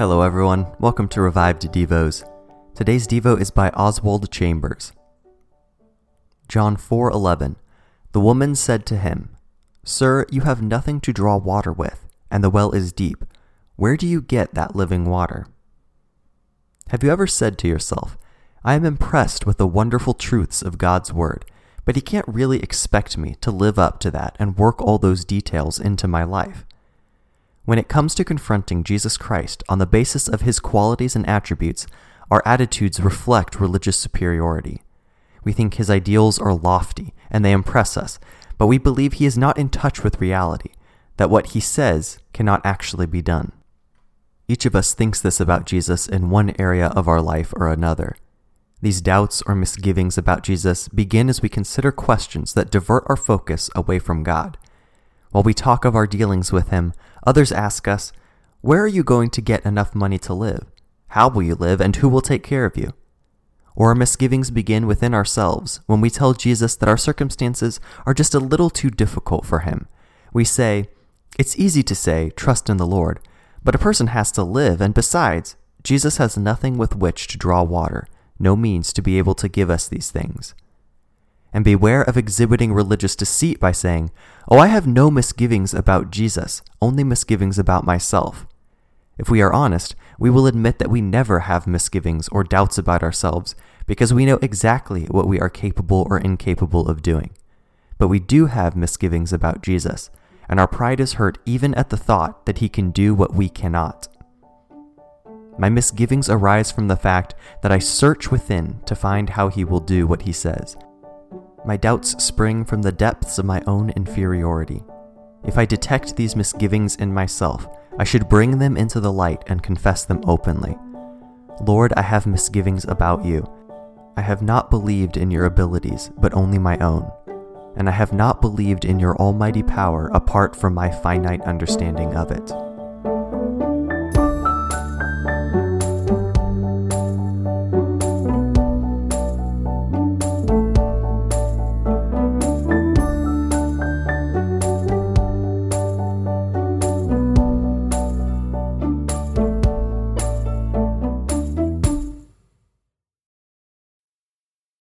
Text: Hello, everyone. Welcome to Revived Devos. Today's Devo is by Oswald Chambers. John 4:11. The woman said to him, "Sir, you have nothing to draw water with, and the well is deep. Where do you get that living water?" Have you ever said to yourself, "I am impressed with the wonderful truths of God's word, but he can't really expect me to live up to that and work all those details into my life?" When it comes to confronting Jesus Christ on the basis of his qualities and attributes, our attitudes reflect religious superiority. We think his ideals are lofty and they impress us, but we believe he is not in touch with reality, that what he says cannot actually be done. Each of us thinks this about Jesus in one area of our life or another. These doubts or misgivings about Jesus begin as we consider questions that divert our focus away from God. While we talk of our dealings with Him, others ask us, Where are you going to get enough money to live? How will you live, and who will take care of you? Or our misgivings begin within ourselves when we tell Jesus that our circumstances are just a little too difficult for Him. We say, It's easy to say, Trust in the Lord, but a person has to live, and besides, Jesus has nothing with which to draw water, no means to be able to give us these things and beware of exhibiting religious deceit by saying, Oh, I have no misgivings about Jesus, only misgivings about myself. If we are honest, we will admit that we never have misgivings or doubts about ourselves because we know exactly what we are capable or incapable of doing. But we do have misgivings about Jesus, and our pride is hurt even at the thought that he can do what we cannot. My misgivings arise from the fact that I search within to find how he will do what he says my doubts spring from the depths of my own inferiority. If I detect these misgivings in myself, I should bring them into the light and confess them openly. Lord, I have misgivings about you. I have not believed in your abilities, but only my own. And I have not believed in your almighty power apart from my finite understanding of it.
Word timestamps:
Hello, 0.00 0.22
everyone. 0.22 0.66
Welcome 0.78 1.08
to 1.08 1.20
Revived 1.20 1.70
Devos. 1.70 2.24
Today's 2.74 3.06
Devo 3.06 3.38
is 3.38 3.50
by 3.50 3.68
Oswald 3.72 4.30
Chambers. 4.30 4.94
John 6.48 6.78
4:11. 6.78 7.56
The 8.12 8.20
woman 8.20 8.54
said 8.54 8.86
to 8.86 8.96
him, 8.96 9.36
"Sir, 9.84 10.24
you 10.30 10.40
have 10.40 10.62
nothing 10.62 11.00
to 11.00 11.12
draw 11.12 11.36
water 11.36 11.70
with, 11.70 12.08
and 12.30 12.42
the 12.42 12.48
well 12.48 12.70
is 12.70 12.94
deep. 12.94 13.26
Where 13.76 13.98
do 13.98 14.06
you 14.06 14.22
get 14.22 14.54
that 14.54 14.74
living 14.74 15.04
water?" 15.04 15.48
Have 16.88 17.02
you 17.02 17.10
ever 17.10 17.26
said 17.26 17.58
to 17.58 17.68
yourself, 17.68 18.16
"I 18.64 18.72
am 18.72 18.86
impressed 18.86 19.44
with 19.44 19.58
the 19.58 19.66
wonderful 19.66 20.14
truths 20.14 20.62
of 20.62 20.78
God's 20.78 21.12
word, 21.12 21.44
but 21.84 21.94
he 21.94 22.00
can't 22.00 22.26
really 22.26 22.60
expect 22.60 23.18
me 23.18 23.34
to 23.42 23.50
live 23.50 23.78
up 23.78 24.00
to 24.00 24.10
that 24.12 24.34
and 24.38 24.56
work 24.56 24.80
all 24.80 24.96
those 24.96 25.26
details 25.26 25.78
into 25.78 26.08
my 26.08 26.24
life?" 26.24 26.64
When 27.64 27.78
it 27.78 27.88
comes 27.88 28.14
to 28.14 28.24
confronting 28.24 28.84
Jesus 28.84 29.16
Christ 29.16 29.62
on 29.68 29.78
the 29.78 29.86
basis 29.86 30.28
of 30.28 30.40
his 30.40 30.60
qualities 30.60 31.14
and 31.14 31.28
attributes, 31.28 31.86
our 32.30 32.42
attitudes 32.46 33.00
reflect 33.00 33.60
religious 33.60 33.98
superiority. 33.98 34.82
We 35.44 35.52
think 35.52 35.74
his 35.74 35.90
ideals 35.90 36.38
are 36.38 36.54
lofty 36.54 37.14
and 37.30 37.44
they 37.44 37.52
impress 37.52 37.96
us, 37.96 38.18
but 38.58 38.66
we 38.66 38.78
believe 38.78 39.14
he 39.14 39.26
is 39.26 39.38
not 39.38 39.58
in 39.58 39.68
touch 39.68 40.02
with 40.02 40.20
reality, 40.20 40.70
that 41.16 41.30
what 41.30 41.48
he 41.48 41.60
says 41.60 42.18
cannot 42.32 42.64
actually 42.64 43.06
be 43.06 43.22
done. 43.22 43.52
Each 44.48 44.66
of 44.66 44.74
us 44.74 44.94
thinks 44.94 45.20
this 45.20 45.38
about 45.38 45.66
Jesus 45.66 46.08
in 46.08 46.30
one 46.30 46.54
area 46.58 46.88
of 46.88 47.06
our 47.06 47.20
life 47.20 47.52
or 47.56 47.68
another. 47.68 48.16
These 48.82 49.00
doubts 49.00 49.42
or 49.46 49.54
misgivings 49.54 50.16
about 50.16 50.42
Jesus 50.42 50.88
begin 50.88 51.28
as 51.28 51.42
we 51.42 51.48
consider 51.48 51.92
questions 51.92 52.54
that 52.54 52.70
divert 52.70 53.04
our 53.06 53.16
focus 53.16 53.70
away 53.74 53.98
from 53.98 54.22
God. 54.22 54.58
While 55.32 55.44
we 55.44 55.54
talk 55.54 55.84
of 55.84 55.94
our 55.94 56.06
dealings 56.06 56.50
with 56.50 56.70
Him, 56.70 56.92
others 57.24 57.52
ask 57.52 57.86
us, 57.86 58.12
Where 58.60 58.82
are 58.82 58.88
you 58.88 59.04
going 59.04 59.30
to 59.30 59.40
get 59.40 59.64
enough 59.64 59.94
money 59.94 60.18
to 60.18 60.34
live? 60.34 60.66
How 61.08 61.28
will 61.28 61.42
you 61.42 61.54
live, 61.54 61.80
and 61.80 61.94
who 61.96 62.08
will 62.08 62.20
take 62.20 62.42
care 62.42 62.64
of 62.64 62.76
you? 62.76 62.92
Or 63.76 63.88
our 63.88 63.94
misgivings 63.94 64.50
begin 64.50 64.86
within 64.86 65.14
ourselves 65.14 65.80
when 65.86 66.00
we 66.00 66.10
tell 66.10 66.34
Jesus 66.34 66.74
that 66.76 66.88
our 66.88 66.96
circumstances 66.96 67.78
are 68.04 68.14
just 68.14 68.34
a 68.34 68.40
little 68.40 68.70
too 68.70 68.90
difficult 68.90 69.46
for 69.46 69.60
Him. 69.60 69.86
We 70.32 70.44
say, 70.44 70.88
It's 71.38 71.58
easy 71.58 71.84
to 71.84 71.94
say, 71.94 72.30
Trust 72.30 72.68
in 72.68 72.76
the 72.76 72.86
Lord, 72.86 73.20
but 73.62 73.76
a 73.76 73.78
person 73.78 74.08
has 74.08 74.32
to 74.32 74.42
live, 74.42 74.80
and 74.80 74.92
besides, 74.92 75.54
Jesus 75.84 76.16
has 76.16 76.36
nothing 76.36 76.76
with 76.76 76.96
which 76.96 77.28
to 77.28 77.38
draw 77.38 77.62
water, 77.62 78.06
no 78.38 78.56
means 78.56 78.92
to 78.92 79.02
be 79.02 79.16
able 79.18 79.34
to 79.34 79.48
give 79.48 79.70
us 79.70 79.86
these 79.86 80.10
things 80.10 80.54
and 81.52 81.64
beware 81.64 82.02
of 82.02 82.16
exhibiting 82.16 82.72
religious 82.72 83.16
deceit 83.16 83.58
by 83.58 83.72
saying, 83.72 84.10
Oh, 84.48 84.58
I 84.58 84.68
have 84.68 84.86
no 84.86 85.10
misgivings 85.10 85.74
about 85.74 86.10
Jesus, 86.10 86.62
only 86.80 87.04
misgivings 87.04 87.58
about 87.58 87.84
myself. 87.84 88.46
If 89.18 89.28
we 89.28 89.42
are 89.42 89.52
honest, 89.52 89.94
we 90.18 90.30
will 90.30 90.46
admit 90.46 90.78
that 90.78 90.90
we 90.90 91.00
never 91.00 91.40
have 91.40 91.66
misgivings 91.66 92.28
or 92.28 92.42
doubts 92.42 92.78
about 92.78 93.02
ourselves 93.02 93.54
because 93.86 94.14
we 94.14 94.24
know 94.24 94.38
exactly 94.40 95.04
what 95.06 95.26
we 95.26 95.40
are 95.40 95.50
capable 95.50 96.06
or 96.08 96.18
incapable 96.18 96.88
of 96.88 97.02
doing. 97.02 97.30
But 97.98 98.08
we 98.08 98.18
do 98.18 98.46
have 98.46 98.76
misgivings 98.76 99.32
about 99.32 99.62
Jesus, 99.62 100.08
and 100.48 100.58
our 100.58 100.66
pride 100.66 101.00
is 101.00 101.14
hurt 101.14 101.38
even 101.44 101.74
at 101.74 101.90
the 101.90 101.96
thought 101.96 102.46
that 102.46 102.58
he 102.58 102.68
can 102.68 102.92
do 102.92 103.14
what 103.14 103.34
we 103.34 103.48
cannot. 103.48 104.08
My 105.58 105.68
misgivings 105.68 106.30
arise 106.30 106.72
from 106.72 106.88
the 106.88 106.96
fact 106.96 107.34
that 107.62 107.70
I 107.70 107.78
search 107.78 108.30
within 108.30 108.80
to 108.86 108.94
find 108.94 109.30
how 109.30 109.48
he 109.48 109.64
will 109.64 109.80
do 109.80 110.06
what 110.06 110.22
he 110.22 110.32
says 110.32 110.76
my 111.70 111.76
doubts 111.76 112.20
spring 112.20 112.64
from 112.64 112.82
the 112.82 112.90
depths 112.90 113.38
of 113.38 113.44
my 113.44 113.62
own 113.68 113.90
inferiority. 113.90 114.82
If 115.44 115.56
I 115.56 115.64
detect 115.64 116.16
these 116.16 116.34
misgivings 116.34 116.96
in 116.96 117.14
myself, 117.14 117.68
I 117.96 118.02
should 118.02 118.28
bring 118.28 118.58
them 118.58 118.76
into 118.76 118.98
the 118.98 119.12
light 119.12 119.44
and 119.46 119.62
confess 119.62 120.04
them 120.04 120.20
openly. 120.26 120.76
Lord, 121.64 121.92
I 121.92 122.02
have 122.02 122.26
misgivings 122.26 122.84
about 122.86 123.24
you. 123.24 123.48
I 124.16 124.20
have 124.20 124.42
not 124.42 124.68
believed 124.68 125.16
in 125.16 125.30
your 125.30 125.44
abilities, 125.44 126.10
but 126.18 126.34
only 126.34 126.58
my 126.58 126.76
own. 126.78 127.08
And 127.76 127.88
I 127.88 127.92
have 127.92 128.12
not 128.12 128.40
believed 128.40 128.84
in 128.84 128.98
your 128.98 129.16
almighty 129.18 129.62
power 129.62 130.10
apart 130.12 130.56
from 130.56 130.74
my 130.74 130.90
finite 130.90 131.42
understanding 131.42 132.16
of 132.16 132.32
it. 132.32 132.52